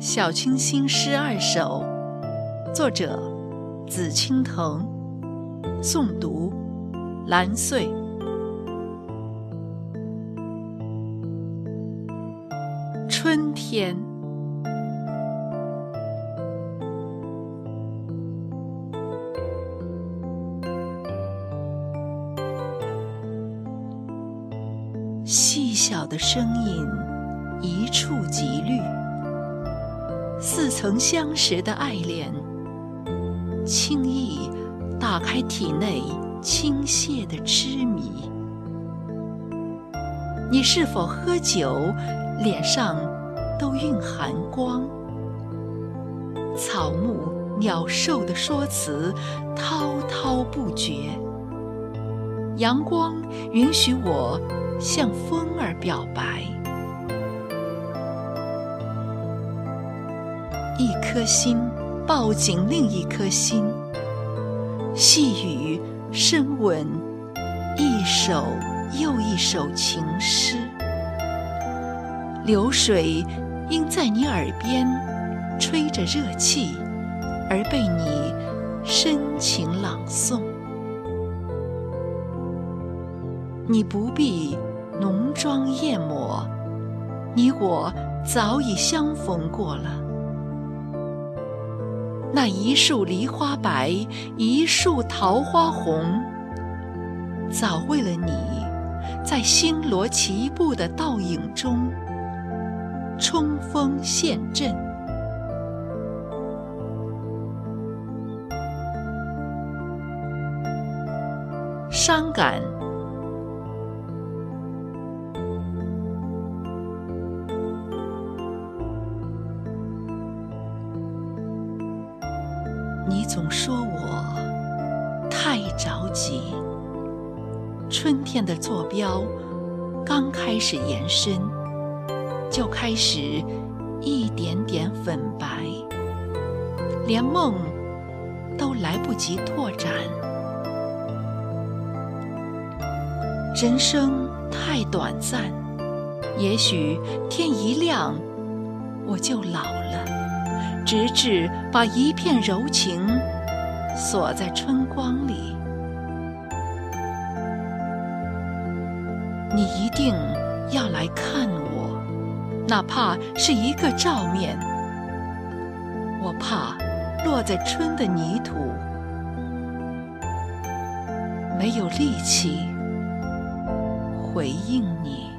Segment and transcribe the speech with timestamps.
[0.00, 1.84] 小清新诗二首，
[2.72, 3.22] 作者
[3.86, 4.82] 紫青藤，
[5.82, 6.50] 诵读
[7.26, 7.86] 蓝穗。
[13.10, 13.94] 春天，
[25.26, 26.86] 细小的声音，
[27.60, 28.80] 一触即绿。
[30.40, 32.32] 似曾相识的爱恋，
[33.66, 34.50] 轻易
[34.98, 36.02] 打开体内
[36.40, 38.30] 倾泻的痴迷。
[40.50, 41.78] 你是否喝酒，
[42.42, 42.96] 脸上
[43.58, 44.82] 都蕴含光？
[46.56, 49.12] 草木鸟兽的说辞
[49.54, 50.94] 滔滔不绝。
[52.56, 53.14] 阳光
[53.52, 54.40] 允许我
[54.80, 56.44] 向风儿表白。
[60.78, 61.58] 一颗心
[62.06, 63.64] 抱紧另一颗心，
[64.94, 66.86] 细雨深吻
[67.76, 68.46] 一首
[68.98, 70.56] 又一首情诗。
[72.44, 73.24] 流水
[73.68, 74.88] 因在你耳边
[75.58, 76.76] 吹着热气，
[77.48, 78.34] 而被你
[78.82, 80.40] 深情朗诵。
[83.68, 84.58] 你不必
[85.00, 86.44] 浓妆艳抹，
[87.34, 87.92] 你我
[88.24, 90.09] 早已相逢过了。
[92.32, 93.90] 那一树梨花白，
[94.36, 96.22] 一树桃花红，
[97.50, 98.32] 早为了你，
[99.24, 101.90] 在星罗棋布的倒影中
[103.18, 104.74] 冲锋陷阵。
[111.90, 112.79] 伤感。
[123.08, 126.54] 你总说我太着急，
[127.88, 129.22] 春天的坐标
[130.04, 131.34] 刚开始延伸，
[132.50, 133.42] 就开始
[134.00, 135.46] 一点点粉白，
[137.06, 137.54] 连梦
[138.56, 139.92] 都来不及拓展。
[143.60, 145.52] 人生太短暂，
[146.38, 146.98] 也许
[147.28, 148.14] 天一亮
[149.06, 150.19] 我就老了。
[150.90, 153.06] 直至把一片柔情
[153.96, 155.56] 锁在春光里，
[159.54, 160.16] 你一定
[160.72, 162.02] 要来看我，
[162.66, 164.58] 哪怕是一个照面。
[166.20, 166.76] 我怕
[167.24, 168.56] 落在春的泥土，
[171.56, 172.68] 没有力气
[174.20, 175.30] 回应你。